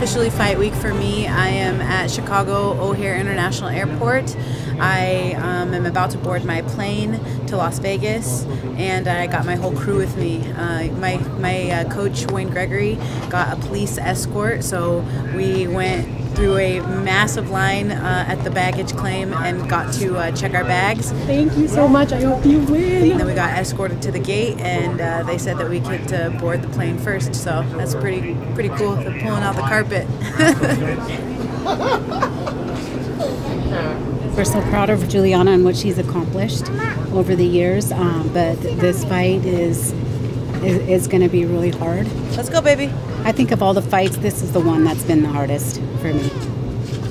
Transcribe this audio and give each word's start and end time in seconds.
officially 0.00 0.30
fight 0.30 0.58
week 0.58 0.72
for 0.72 0.94
me. 0.94 1.26
I 1.26 1.48
am 1.48 1.78
at 1.82 2.10
Chicago 2.10 2.72
O'Hare 2.80 3.16
International 3.16 3.68
Airport. 3.68 4.34
I 4.80 5.34
um, 5.34 5.74
am 5.74 5.84
about 5.84 6.12
to 6.12 6.18
board 6.18 6.42
my 6.42 6.62
plane 6.62 7.20
to 7.48 7.58
Las 7.58 7.78
Vegas, 7.80 8.44
and 8.78 9.06
I 9.06 9.26
got 9.26 9.44
my 9.44 9.56
whole 9.56 9.74
crew 9.76 9.98
with 9.98 10.16
me. 10.16 10.40
Uh, 10.52 10.84
my 10.92 11.18
my 11.38 11.70
uh, 11.70 11.92
coach 11.92 12.24
Wayne 12.30 12.48
Gregory 12.48 12.94
got 13.28 13.52
a 13.52 13.60
police 13.60 13.98
escort, 13.98 14.64
so 14.64 15.04
we 15.36 15.66
went 15.66 16.08
through 16.40 16.56
a 16.56 16.80
massive 17.02 17.50
line 17.50 17.92
uh, 17.92 18.24
at 18.26 18.42
the 18.44 18.50
baggage 18.50 18.96
claim 18.96 19.34
and 19.34 19.68
got 19.68 19.92
to 19.92 20.16
uh, 20.16 20.32
check 20.32 20.54
our 20.54 20.64
bags. 20.64 21.12
Thank 21.26 21.54
you 21.58 21.68
so 21.68 21.86
much. 21.86 22.12
I 22.12 22.22
hope 22.22 22.46
you 22.46 22.60
win. 22.60 23.10
And 23.10 23.20
then 23.20 23.26
we 23.26 23.34
got 23.34 23.50
escorted 23.58 24.00
to 24.00 24.10
the 24.10 24.20
gate, 24.20 24.58
and 24.58 24.98
uh, 25.02 25.22
they 25.24 25.36
said 25.36 25.58
that 25.58 25.68
we 25.68 25.80
could 25.80 26.10
uh, 26.14 26.30
board 26.30 26.62
the 26.62 26.68
plane 26.68 26.96
first. 26.96 27.34
So 27.34 27.62
that's 27.76 27.94
pretty 27.94 28.34
pretty 28.54 28.70
cool. 28.70 28.96
They're 28.96 29.20
pulling 29.20 29.42
out 29.42 29.54
the 29.54 29.60
carpet. 29.60 30.08
We're 34.34 34.44
so 34.46 34.62
proud 34.70 34.88
of 34.88 35.06
Julianna 35.10 35.50
and 35.50 35.62
what 35.62 35.76
she's 35.76 35.98
accomplished 35.98 36.70
over 37.12 37.36
the 37.36 37.44
years, 37.44 37.92
um, 37.92 38.30
but 38.32 38.58
this 38.62 39.04
fight 39.04 39.44
is 39.44 39.92
is, 40.62 40.88
is 40.88 41.06
going 41.06 41.22
to 41.22 41.28
be 41.28 41.44
really 41.44 41.70
hard. 41.70 42.06
Let's 42.34 42.48
go, 42.48 42.62
baby. 42.62 42.90
I 43.24 43.32
think 43.32 43.50
of 43.50 43.62
all 43.62 43.74
the 43.74 43.82
fights, 43.82 44.16
this 44.16 44.42
is 44.42 44.52
the 44.52 44.60
one 44.60 44.84
that's 44.84 45.02
been 45.04 45.22
the 45.22 45.28
hardest 45.28 45.80
for 46.00 46.12
me. 46.12 46.30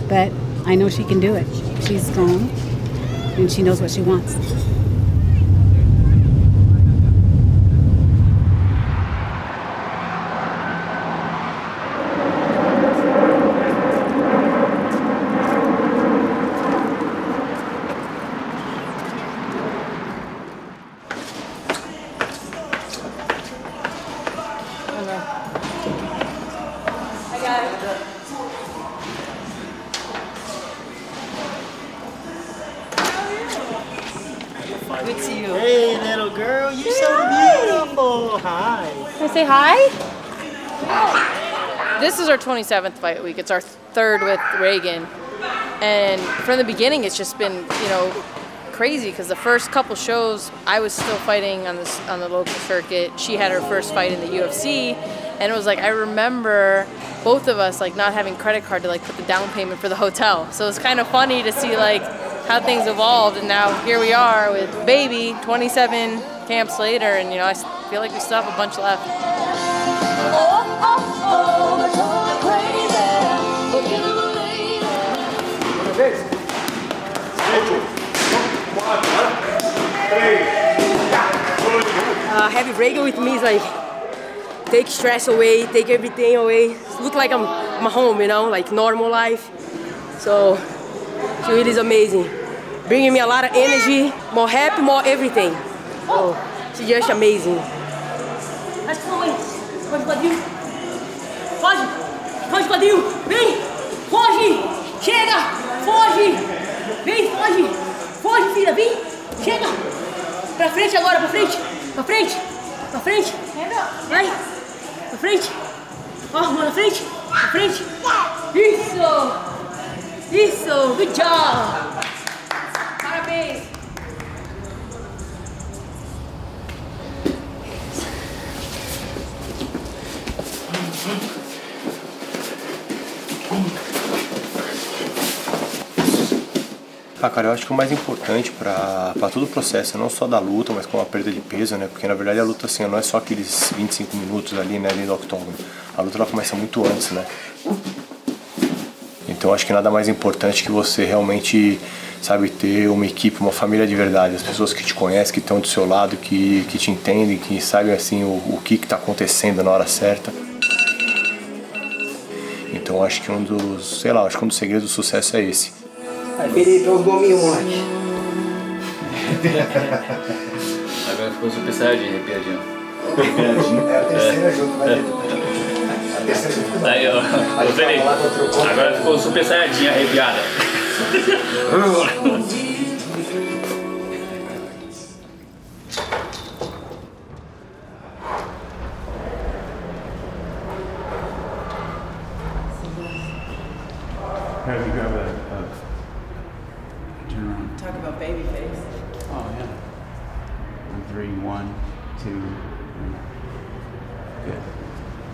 But 0.07 0.31
I 0.65 0.75
know 0.75 0.89
she 0.89 1.03
can 1.03 1.19
do 1.19 1.35
it. 1.35 1.45
She's 1.85 2.05
strong 2.05 2.49
and 3.37 3.51
she 3.51 3.61
knows 3.61 3.81
what 3.81 3.91
she 3.91 4.01
wants. 4.01 4.35
Good 35.05 35.15
to 35.15 35.23
see 35.23 35.39
you. 35.39 35.53
Hey, 35.53 35.97
little 36.01 36.29
girl, 36.29 36.73
you're 36.73 36.93
so 36.93 37.17
beautiful. 37.17 38.37
Hi. 38.39 38.91
Can 39.17 39.29
I 39.29 39.33
say 39.33 39.45
hi? 39.47 39.75
This 42.01 42.19
is 42.19 42.27
our 42.27 42.37
27th 42.37 42.93
fight 42.93 43.23
week. 43.23 43.37
It's 43.37 43.49
our 43.49 43.61
third 43.61 44.21
with 44.21 44.39
Raegan. 44.57 45.07
And 45.81 46.21
from 46.43 46.57
the 46.57 46.65
beginning, 46.65 47.05
it's 47.05 47.15
just 47.17 47.37
been, 47.37 47.53
you 47.53 47.89
know, 47.89 48.11
crazy 48.73 49.09
because 49.09 49.29
the 49.29 49.35
first 49.37 49.71
couple 49.71 49.95
shows, 49.95 50.51
I 50.65 50.81
was 50.81 50.91
still 50.93 51.17
fighting 51.19 51.65
on 51.65 51.77
this 51.77 51.99
on 52.09 52.19
the 52.19 52.27
local 52.27 52.53
circuit. 52.53 53.17
She 53.17 53.35
had 53.37 53.51
her 53.53 53.61
first 53.61 53.93
fight 53.93 54.11
in 54.11 54.19
the 54.19 54.27
UFC, 54.27 54.95
and 55.39 55.51
it 55.51 55.55
was 55.55 55.65
like 55.65 55.79
I 55.79 55.89
remember 55.89 56.85
both 57.23 57.47
of 57.47 57.57
us 57.57 57.79
like 57.79 57.95
not 57.95 58.13
having 58.13 58.35
credit 58.35 58.65
card 58.65 58.81
to 58.83 58.89
like 58.89 59.01
put 59.03 59.15
the 59.15 59.23
down 59.23 59.49
payment 59.51 59.79
for 59.79 59.87
the 59.87 59.95
hotel. 59.95 60.51
So 60.51 60.67
it's 60.67 60.79
kind 60.79 60.99
of 60.99 61.07
funny 61.07 61.41
to 61.43 61.53
see 61.53 61.77
like 61.77 62.01
how 62.49 62.59
things 62.59 62.87
evolved, 62.87 63.37
and 63.37 63.47
now 63.47 63.71
here 63.85 63.99
we 63.99 64.11
are 64.11 64.51
with 64.51 64.71
baby 64.83 65.37
27 65.43 66.19
camps 66.47 66.79
later, 66.79 67.05
and 67.05 67.29
you 67.31 67.37
know 67.37 67.45
I 67.45 67.53
feel 67.91 67.99
like 68.01 68.11
we 68.11 68.19
still 68.19 68.41
have 68.41 68.51
a 68.51 68.57
bunch 68.57 68.75
left. 68.79 69.05
uh, 82.31 82.49
having 82.49 82.73
Raegan 82.73 83.03
with 83.03 83.19
me 83.19 83.35
is 83.35 83.43
like 83.43 83.61
take 84.65 84.87
stress 84.87 85.27
away, 85.27 85.67
take 85.67 85.89
everything 85.89 86.35
away. 86.35 86.69
Look 86.99 87.13
like 87.13 87.31
I'm, 87.31 87.45
I'm 87.45 87.91
home, 87.91 88.19
you 88.19 88.27
know, 88.27 88.49
like 88.49 88.71
normal 88.71 89.07
life. 89.07 89.51
So 90.19 90.57
she 91.45 91.51
really 91.51 91.69
is 91.69 91.77
amazing, 91.77 92.38
bringing 92.89 93.13
me 93.13 93.19
a 93.19 93.27
lot 93.27 93.43
of 93.45 93.51
energy, 93.53 94.11
more 94.33 94.49
happy, 94.49 94.81
more 94.81 95.03
everything. 95.05 95.55
So 96.07 96.35
she's 96.75 96.87
just 96.87 97.09
amazing. 97.09 97.61
Mas 98.85 98.97
foi, 98.97 99.29
foge 99.89 100.03
quadril, 100.05 100.35
foge, 101.61 101.87
foge 102.49 102.67
quadril, 102.67 102.97
vem, 103.27 103.57
foge, 104.09 104.59
chega, 105.01 105.37
foge, 105.85 106.35
vem, 107.05 107.29
foge, 107.29 107.69
foge 108.23 108.53
filha, 108.55 108.73
vem, 108.73 108.97
chega, 109.43 109.67
pra 110.57 110.69
frente 110.71 110.97
agora, 110.97 111.19
pra 111.19 111.27
frente, 111.27 111.59
pra 111.93 112.03
frente, 112.03 112.37
pra 112.89 112.99
frente, 112.99 113.33
vai, 114.09 114.25
pra 115.09 115.19
frente, 115.19 115.51
ó, 116.33 116.41
mão 116.41 116.65
na 116.65 116.71
frente, 116.71 117.03
pra 117.29 117.47
frente, 117.49 117.83
isso, 118.55 119.31
isso, 120.31 120.95
good 120.97 121.13
job, 121.13 121.98
Ah, 137.21 137.29
cara, 137.29 137.49
eu 137.49 137.51
acho 137.51 137.65
que 137.65 137.71
o 137.73 137.75
mais 137.75 137.91
importante 137.91 138.49
pra 138.49 139.13
todo 139.33 139.43
o 139.43 139.47
processo, 139.47 139.97
não 139.97 140.09
só 140.09 140.25
da 140.25 140.39
luta, 140.39 140.71
mas 140.71 140.85
com 140.85 141.01
a 141.01 141.05
perda 141.05 141.29
de 141.29 141.41
peso, 141.41 141.75
né? 141.75 141.89
Porque 141.91 142.07
na 142.07 142.13
verdade 142.13 142.39
a 142.39 142.43
luta 142.45 142.65
assim, 142.65 142.85
não 142.85 142.97
é 142.97 143.01
só 143.01 143.17
aqueles 143.17 143.73
25 143.75 144.15
minutos 144.15 144.57
ali, 144.57 144.79
né, 144.79 144.87
ali 144.89 145.05
do 145.05 145.13
octógono. 145.13 145.53
A 145.97 146.01
luta 146.01 146.17
ela 146.17 146.25
começa 146.25 146.55
muito 146.55 146.81
antes, 146.85 147.11
né? 147.11 147.25
Então 149.27 149.53
acho 149.53 149.65
que 149.65 149.73
nada 149.73 149.91
mais 149.91 150.07
importante 150.07 150.63
que 150.63 150.71
você 150.71 151.03
realmente, 151.03 151.77
sabe, 152.21 152.49
ter 152.49 152.89
uma 152.89 153.05
equipe, 153.05 153.41
uma 153.41 153.51
família 153.51 153.85
de 153.85 153.95
verdade, 153.95 154.35
as 154.35 154.43
pessoas 154.43 154.71
que 154.71 154.81
te 154.81 154.93
conhecem, 154.93 155.33
que 155.33 155.39
estão 155.39 155.59
do 155.59 155.67
seu 155.67 155.85
lado, 155.85 156.15
que, 156.15 156.65
que 156.69 156.77
te 156.77 156.89
entendem, 156.89 157.37
que 157.37 157.59
sabem 157.59 157.91
assim 157.91 158.23
o, 158.23 158.27
o 158.27 158.61
que 158.63 158.75
está 158.75 158.95
acontecendo 158.95 159.61
na 159.61 159.71
hora 159.71 159.85
certa. 159.85 160.31
Então 162.71 163.03
acho 163.03 163.21
que 163.21 163.29
um 163.29 163.43
dos, 163.43 163.99
sei 163.99 164.13
lá, 164.13 164.23
acho 164.23 164.37
que 164.37 164.45
um 164.45 164.47
dos 164.47 164.55
segredos 164.55 164.89
do 164.89 164.89
sucesso 164.89 165.35
é 165.35 165.43
esse. 165.43 165.88
Aí, 166.39 166.49
Felipe, 166.51 166.85
é 166.85 166.89
os 166.89 167.01
gominhos, 167.01 167.41
moleque. 167.41 167.83
Agora 171.11 171.31
ficou 171.31 171.49
super 171.49 171.73
saiyajin, 171.73 172.07
arrepiadinho. 172.07 172.59
É 173.89 173.97
a 173.97 174.03
terceira 174.03 174.51
junto, 174.51 174.77
vai. 174.77 174.93
A 174.93 176.21
terceira 176.25 176.55
junto. 176.55 176.85
Aí, 176.85 177.07
ó. 177.07 177.21
Felipe, 177.73 178.07
agora 178.71 178.97
ficou 178.97 179.19
super 179.19 179.43
saiyajin, 179.43 179.87
arrepiada. 179.87 180.39
three, 201.19 201.37
one, 201.39 201.67
two, 202.23 202.39
three. 202.39 203.11
Good. 204.45 204.61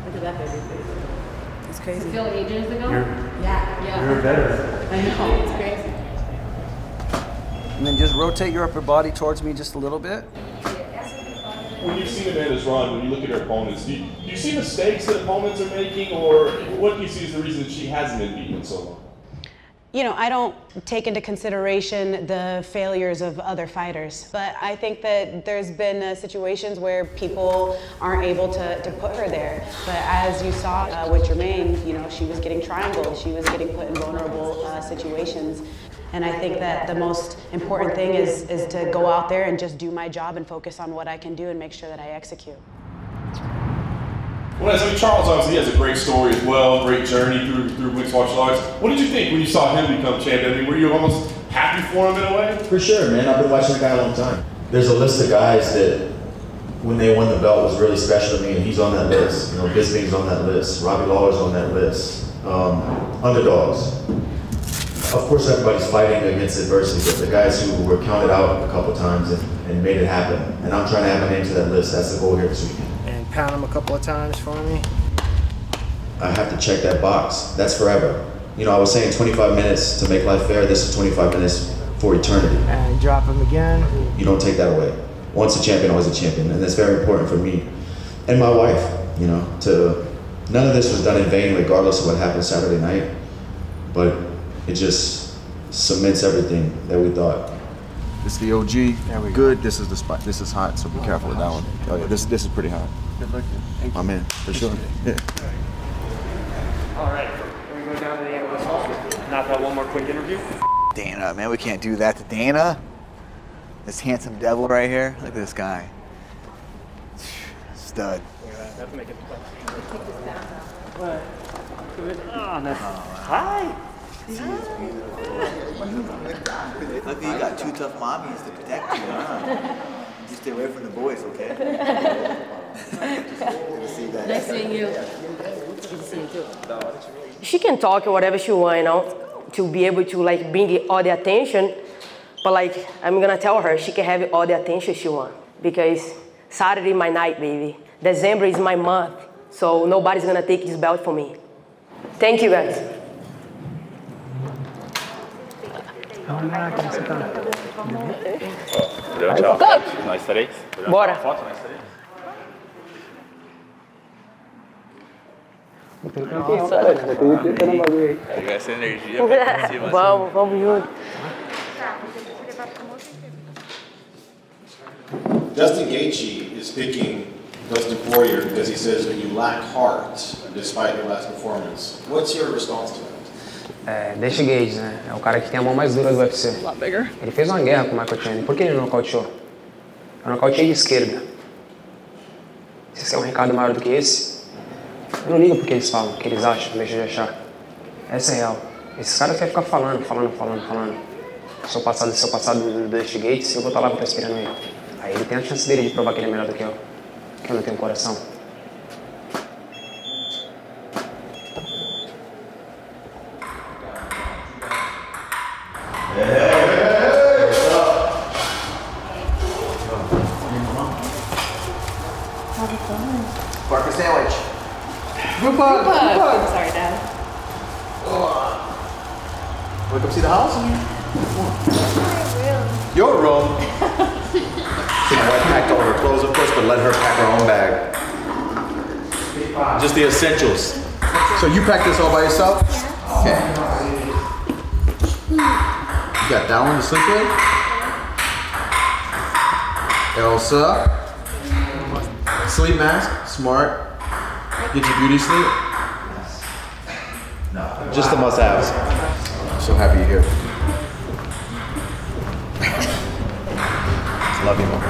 Look 0.05 0.15
at 0.15 0.21
that 0.21 0.37
baby 0.39 0.49
face. 0.49 1.69
It's 1.69 1.79
crazy. 1.79 2.09
Feel 2.09 2.25
ages 2.25 2.65
ago? 2.71 2.89
You're, 2.89 3.01
Yeah, 3.43 3.85
yeah. 3.85 4.03
you're 4.03 4.17
a 4.17 4.21
veteran. 4.23 4.87
I 4.91 5.01
know. 5.07 5.43
It's 5.43 5.51
crazy. 5.51 5.89
And 7.77 7.85
then 7.85 7.97
just 7.97 8.15
rotate 8.15 8.51
your 8.51 8.63
upper 8.63 8.81
body 8.81 9.11
towards 9.11 9.43
me 9.43 9.53
just 9.53 9.75
a 9.75 9.77
little 9.77 9.99
bit. 9.99 10.23
When 11.83 11.99
you've 11.99 12.09
seen 12.09 12.29
Amanda's 12.29 12.65
run, 12.65 12.95
when 12.97 13.05
you 13.05 13.11
look 13.11 13.23
at 13.23 13.29
her 13.29 13.43
opponents, 13.43 13.85
do 13.85 13.93
you, 13.93 14.05
do 14.23 14.31
you 14.31 14.37
see 14.37 14.55
mistakes 14.55 15.05
that 15.05 15.21
opponents 15.21 15.61
are 15.61 15.69
making, 15.69 16.13
or 16.17 16.49
what 16.79 16.97
do 16.97 17.03
you 17.03 17.07
see 17.07 17.25
as 17.25 17.33
the 17.33 17.43
reason 17.43 17.61
that 17.61 17.71
she 17.71 17.85
hasn't 17.85 18.19
been 18.21 18.33
beaten 18.33 18.63
so 18.63 18.79
long? 18.79 19.04
You 19.95 20.03
know, 20.03 20.13
I 20.13 20.27
don't 20.27 20.53
take 20.85 21.07
into 21.07 21.21
consideration 21.21 22.27
the 22.27 22.65
failures 22.67 23.21
of 23.21 23.39
other 23.39 23.65
fighters, 23.65 24.27
but 24.29 24.53
I 24.61 24.75
think 24.75 25.01
that 25.03 25.45
there's 25.45 25.71
been 25.71 26.03
uh, 26.03 26.15
situations 26.15 26.79
where 26.79 27.05
people 27.05 27.79
aren't 28.01 28.25
able 28.25 28.51
to, 28.51 28.81
to 28.81 28.91
put 28.91 29.15
her 29.15 29.29
there. 29.29 29.65
But 29.85 29.95
as 29.95 30.43
you 30.43 30.51
saw 30.51 30.83
uh, 30.87 31.09
with 31.09 31.25
Germaine, 31.25 31.87
you 31.87 31.93
know, 31.93 32.09
she 32.09 32.25
was 32.25 32.41
getting 32.41 32.61
triangled, 32.61 33.17
she 33.17 33.31
was 33.31 33.45
getting 33.45 33.69
put 33.69 33.87
in 33.87 33.95
vulnerable 33.95 34.65
uh, 34.65 34.81
situations. 34.81 35.61
And 36.11 36.25
I 36.25 36.39
think 36.39 36.59
that 36.59 36.87
the 36.87 36.95
most 36.95 37.37
important 37.53 37.95
thing 37.95 38.15
is, 38.15 38.49
is 38.49 38.67
to 38.73 38.89
go 38.91 39.05
out 39.05 39.29
there 39.29 39.45
and 39.45 39.57
just 39.57 39.77
do 39.77 39.91
my 39.91 40.09
job 40.09 40.35
and 40.35 40.45
focus 40.45 40.81
on 40.81 40.91
what 40.91 41.07
I 41.07 41.17
can 41.17 41.35
do 41.35 41.47
and 41.47 41.57
make 41.57 41.71
sure 41.71 41.87
that 41.87 42.01
I 42.01 42.09
execute. 42.09 42.57
Well, 44.59 44.81
I 44.81 44.87
mean, 44.87 44.97
Charles 44.97 45.27
obviously 45.27 45.57
has 45.57 45.73
a 45.73 45.77
great 45.77 45.97
story 45.97 46.33
as 46.33 46.41
well, 46.43 46.85
great 46.85 47.05
journey 47.05 47.45
through 47.45 47.69
through 47.75 47.91
mixed 47.91 48.13
martial 48.13 48.39
arts. 48.39 48.61
What 48.81 48.89
did 48.89 48.99
you 48.99 49.07
think 49.07 49.31
when 49.31 49.41
you 49.41 49.47
saw 49.47 49.75
him 49.75 49.97
become 49.97 50.21
champion? 50.21 50.53
I 50.53 50.55
mean, 50.61 50.67
were 50.67 50.77
you 50.77 50.93
almost 50.93 51.29
happy 51.49 51.85
for 51.93 52.09
him 52.09 52.23
in 52.23 52.33
a 52.33 52.37
way? 52.37 52.63
For 52.69 52.79
sure, 52.79 53.11
man. 53.11 53.27
I've 53.27 53.41
been 53.41 53.51
watching 53.51 53.73
the 53.73 53.79
guy 53.81 53.89
a 53.89 54.01
long 54.01 54.15
time. 54.15 54.45
There's 54.71 54.87
a 54.87 54.97
list 54.97 55.21
of 55.21 55.29
guys 55.29 55.73
that, 55.73 56.09
when 56.83 56.97
they 56.97 57.15
won 57.15 57.29
the 57.29 57.37
belt, 57.39 57.65
was 57.65 57.79
really 57.79 57.97
special 57.97 58.37
to 58.37 58.43
me, 58.43 58.55
and 58.55 58.63
he's 58.63 58.79
on 58.79 58.93
that 58.93 59.09
list. 59.09 59.53
You 59.53 59.59
know, 59.59 59.67
Bisping's 59.67 60.13
on 60.13 60.25
that 60.27 60.45
list. 60.45 60.83
Robbie 60.83 61.05
Lawler's 61.05 61.35
on 61.35 61.51
that 61.51 61.73
list. 61.73 62.33
Um, 62.45 62.81
underdogs. 63.23 63.99
Of 65.13 65.21
course, 65.27 65.49
everybody's 65.49 65.89
fighting 65.91 66.33
against 66.33 66.59
adversity, 66.59 67.09
but 67.11 67.25
the 67.25 67.31
guys 67.31 67.61
who 67.61 67.83
were 67.83 68.01
counted 68.03 68.31
out 68.31 68.67
a 68.67 68.71
couple 68.71 68.93
times 68.95 69.31
and, 69.31 69.41
and 69.69 69.83
made 69.83 69.97
it 69.97 70.07
happen, 70.07 70.41
and 70.63 70.73
I'm 70.73 70.87
trying 70.89 71.03
to 71.03 71.09
have 71.09 71.21
my 71.21 71.29
name 71.29 71.45
to 71.45 71.53
that 71.55 71.69
list. 71.71 71.91
That's 71.91 72.15
the 72.15 72.21
goal 72.21 72.35
here 72.35 72.47
this 72.47 72.69
weekend. 72.69 72.84
And 73.35 73.49
pound 73.49 73.63
him 73.63 73.69
a 73.69 73.73
couple 73.73 73.95
of 73.95 74.01
times 74.01 74.39
for 74.39 74.55
me. 74.63 74.81
I 76.21 76.31
have 76.31 76.49
to 76.49 76.57
check 76.57 76.81
that 76.83 77.01
box. 77.01 77.53
That's 77.57 77.77
forever. 77.77 78.31
You 78.57 78.65
know, 78.65 78.71
I 78.71 78.79
was 78.79 78.93
saying 78.93 79.13
25 79.13 79.55
minutes 79.55 79.99
to 79.99 80.09
make 80.09 80.23
life 80.23 80.47
fair. 80.47 80.65
This 80.65 80.87
is 80.87 80.95
25 80.95 81.33
minutes 81.33 81.77
for 81.97 82.15
eternity. 82.15 82.55
And 82.67 82.99
drop 83.01 83.25
him 83.25 83.41
again. 83.41 83.85
You 84.17 84.23
don't 84.23 84.39
take 84.39 84.55
that 84.57 84.73
away. 84.73 84.97
Once 85.33 85.59
a 85.59 85.63
champion, 85.63 85.91
always 85.91 86.07
a 86.07 86.13
champion, 86.13 86.49
and 86.49 86.63
that's 86.63 86.75
very 86.75 87.01
important 87.01 87.27
for 87.27 87.35
me 87.35 87.67
and 88.29 88.39
my 88.39 88.49
wife. 88.49 89.19
You 89.19 89.27
know, 89.27 89.57
to 89.61 90.05
none 90.49 90.67
of 90.67 90.73
this 90.73 90.91
was 90.91 91.03
done 91.03 91.21
in 91.21 91.29
vain, 91.29 91.55
regardless 91.55 91.99
of 91.99 92.07
what 92.07 92.17
happened 92.17 92.45
Saturday 92.45 92.81
night. 92.81 93.11
But 93.93 94.17
it 94.67 94.75
just 94.75 95.37
cements 95.71 96.23
everything 96.23 96.71
that 96.87 96.97
we 96.97 97.09
thought. 97.09 97.51
This 98.23 98.33
is 98.33 98.39
the 98.39 98.53
OG. 98.53 99.33
Good. 99.33 99.61
This 99.61 99.79
is 99.81 99.89
the 99.89 99.97
spot. 99.97 100.21
This 100.21 100.39
is 100.39 100.53
hot, 100.53 100.79
so 100.79 100.87
be 100.89 100.99
careful 100.99 101.29
with 101.29 101.37
that 101.39 101.51
one. 101.51 101.65
Oh 101.89 101.97
yeah, 101.97 102.07
this 102.07 102.23
this 102.25 102.43
is 102.43 102.47
pretty 102.47 102.69
hot. 102.69 102.87
Good 103.19 103.31
looking. 103.31 103.49
Thank 103.79 103.93
My 103.93 104.01
man, 104.01 104.25
for 104.25 104.53
sure. 104.53 104.73
Yeah. 105.05 105.15
All 106.97 107.05
right, 107.07 107.29
we're 107.73 107.85
going 107.85 107.87
to 107.87 107.93
go 107.93 107.99
down 108.01 108.17
to 108.17 108.23
the 108.25 108.29
end 108.31 108.45
of 108.45 108.51
this 108.51 108.63
hall. 108.63 108.87
Knock 109.31 109.49
out 109.49 109.61
one 109.61 109.73
more 109.73 109.85
quick 109.85 110.09
interview. 110.09 110.37
Dana, 110.93 111.33
man, 111.33 111.49
we 111.49 111.57
can't 111.57 111.81
do 111.81 111.95
that 111.95 112.17
to 112.17 112.23
Dana. 112.25 112.77
This 113.85 114.01
handsome 114.01 114.37
devil 114.39 114.67
right 114.67 114.89
here. 114.89 115.15
Look 115.19 115.29
at 115.29 115.33
this 115.35 115.53
guy. 115.53 115.89
Stud. 117.75 118.21
That's 118.77 118.93
make 118.93 119.07
it. 119.07 119.15
Oh, 120.97 122.59
no. 122.63 122.73
Hi. 122.73 123.75
Look, 127.05 127.21
you 127.21 127.39
got 127.39 127.57
two 127.57 127.71
tough 127.71 127.97
mommies 127.97 128.43
to 128.43 128.51
protect 128.51 128.93
you, 128.93 128.99
huh? 129.05 129.75
You 130.29 130.35
stay 130.35 130.51
away 130.51 130.67
from 130.67 130.83
the 130.83 130.89
boys, 130.89 131.23
okay? 131.23 132.61
Good 132.75 133.81
to 133.81 133.87
see 133.87 134.07
that. 134.07 134.27
Nice 134.27 134.47
seeing 134.47 134.71
you. 134.71 134.87
Good 134.87 135.81
to 135.81 136.03
see 136.03 136.21
you 136.21 136.27
too. 136.27 136.45
she 137.41 137.59
can 137.59 137.77
talk 137.77 138.07
or 138.07 138.11
whatever 138.11 138.37
she 138.37 138.51
want, 138.51 138.77
you 138.77 138.83
know, 138.83 139.45
to 139.53 139.67
be 139.71 139.85
able 139.85 140.03
to 140.05 140.21
like 140.21 140.51
bring 140.51 140.77
all 140.89 141.03
the 141.03 141.09
attention. 141.13 141.73
But 142.43 142.53
like 142.53 142.87
I'm 143.03 143.19
gonna 143.21 143.37
tell 143.37 143.61
her 143.61 143.77
she 143.77 143.91
can 143.91 144.05
have 144.05 144.33
all 144.33 144.45
the 144.45 144.59
attention 144.59 144.93
she 144.93 145.07
want 145.07 145.33
because 145.61 146.13
Saturday 146.49 146.93
my 146.93 147.09
night, 147.09 147.39
baby. 147.39 147.77
December 148.01 148.45
is 148.45 148.59
my 148.59 148.75
month, 148.75 149.15
so 149.49 149.85
nobody's 149.85 150.25
gonna 150.25 150.45
take 150.45 150.65
this 150.65 150.77
belt 150.77 151.03
from 151.03 151.15
me. 151.15 151.35
Thank 152.19 152.41
you 152.41 152.49
guys. 152.49 152.81
Valeu, 159.17 159.35
tchau. 159.35 159.57
Nós 160.05 160.25
três. 160.25 160.49
Bora. 160.89 161.13
Uma 161.13 161.21
Foto, 161.21 161.43
nós 161.45 161.57
três. 161.59 161.79
Pegar 168.35 168.53
essa 168.53 168.71
energia 168.71 169.19
cima. 169.67 169.89
vamos, 169.89 170.33
vamos 170.33 170.59
junto. 170.61 170.87
Justin 175.55 175.85
Gaethje 175.85 176.53
is 176.59 176.71
picking 176.71 177.25
Dustin 177.69 177.97
Poirier 178.11 178.43
because 178.43 178.67
he 178.67 178.75
says 178.75 179.05
you 179.07 179.33
lack 179.33 179.63
heart 179.73 180.15
despite 180.53 180.95
your 180.97 181.05
last 181.05 181.27
performance. 181.27 182.01
What's 182.09 182.35
your 182.35 182.51
response 182.51 182.91
to 182.93 182.99
that? 182.99 183.15
É, 183.87 184.15
Deixa 184.15 184.43
Gage, 184.43 184.77
né? 184.77 184.99
É 185.09 185.13
o 185.13 185.19
cara 185.19 185.39
que 185.39 185.49
tem 185.49 185.59
a 185.59 185.63
mão 185.63 185.75
mais 185.75 185.93
dura 185.93 186.11
do 186.11 186.17
UFC. 186.17 186.55
Ele 187.21 187.31
fez 187.31 187.49
uma 187.49 187.61
guerra 187.61 187.85
com 187.85 187.95
o 187.95 187.99
Michael 187.99 188.21
Chandler. 188.21 188.43
Por 188.43 188.55
que 188.55 188.63
ele 188.63 188.73
nocauteou? 188.73 189.31
Eu 190.25 190.31
nocauteei 190.31 190.65
de 190.65 190.71
esquerda. 190.71 191.21
Esse 192.95 193.13
é 193.13 193.17
um 193.17 193.21
recado 193.21 193.53
maior 193.53 193.73
do 193.73 193.79
que 193.79 193.89
esse, 193.89 194.34
eu 195.25 195.31
não 195.31 195.39
ligo 195.39 195.55
porque 195.57 195.73
eles 195.73 195.89
falam, 195.89 196.13
o 196.13 196.17
que 196.17 196.27
eles 196.27 196.43
acham, 196.43 196.77
deixa 196.77 196.95
de 196.95 197.01
achar. 197.01 197.35
Essa 198.11 198.33
é 198.33 198.35
real. 198.35 198.57
Esses 198.99 199.17
caras 199.17 199.37
querem 199.37 199.49
ficar 199.49 199.63
falando, 199.63 200.05
falando, 200.05 200.37
falando, 200.37 200.67
falando. 200.67 200.95
Seu 201.67 201.81
passado, 201.81 202.11
seu 202.13 202.29
passado 202.29 202.59
do 202.59 202.87
Dusty 202.87 203.17
Gates, 203.17 203.55
eu 203.55 203.61
vou 203.61 203.69
estar 203.69 203.79
lá 203.79 203.89
pra 203.89 204.03
estar 204.03 204.21
esperando 204.21 204.37
ele. 204.39 204.55
Aí 205.01 205.13
ele 205.13 205.25
tem 205.25 205.37
a 205.37 205.41
chance 205.41 205.67
dele 205.67 205.83
de 205.83 205.89
provar 205.89 206.13
que 206.13 206.19
ele 206.19 206.27
é 206.27 206.31
melhor 206.31 206.47
do 206.47 206.53
que 206.53 206.63
eu. 206.63 206.73
Que 207.43 207.51
eu 207.51 207.55
não 207.55 207.63
tenho 207.63 207.77
coração. 207.77 208.15
Want 229.95 230.03
to 230.03 230.09
come 230.09 230.15
see 230.17 230.21
the 230.23 230.27
house? 230.27 230.51
Your 232.97 233.21
room. 233.21 233.47
See, 235.07 235.15
my 235.15 235.29
wife 235.29 235.43
packed 235.43 235.71
all 235.71 235.79
her 235.79 235.93
clothes, 235.99 236.21
of 236.21 236.33
course, 236.35 236.51
but 236.53 236.65
let 236.65 236.79
her 236.79 236.91
pack 236.91 237.17
her 237.17 237.25
own 237.31 237.47
bag. 237.47 237.93
Just 239.81 239.95
the 239.95 240.05
essentials. 240.05 240.73
So 241.39 241.47
you 241.47 241.61
packed 241.61 241.85
this 241.85 241.97
all 242.01 242.11
by 242.11 242.23
yourself? 242.23 242.61
Yeah. 243.25 243.39
Okay. 243.79 243.95
You 245.29 245.37
got 246.29 246.49
that 246.49 246.59
one 246.59 246.75
to 246.75 246.83
sleep 246.83 247.07
with? 247.07 247.31
Elsa. 250.17 250.91
Sleep 252.49 252.75
mask, 252.75 253.33
smart. 253.33 253.97
Get 254.73 254.85
your 254.85 254.97
beauty 254.99 255.17
sleep. 255.19 255.47
No. 257.53 257.91
Just 257.93 258.11
the 258.11 258.17
must-haves. 258.17 259.04
So 259.65 259.73
happy 259.73 259.97
you're 259.97 260.07
here. 260.07 260.21
Love 264.45 264.59
you, 264.59 264.67
Mom. 264.67 264.81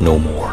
No 0.00 0.18
more. 0.18 0.45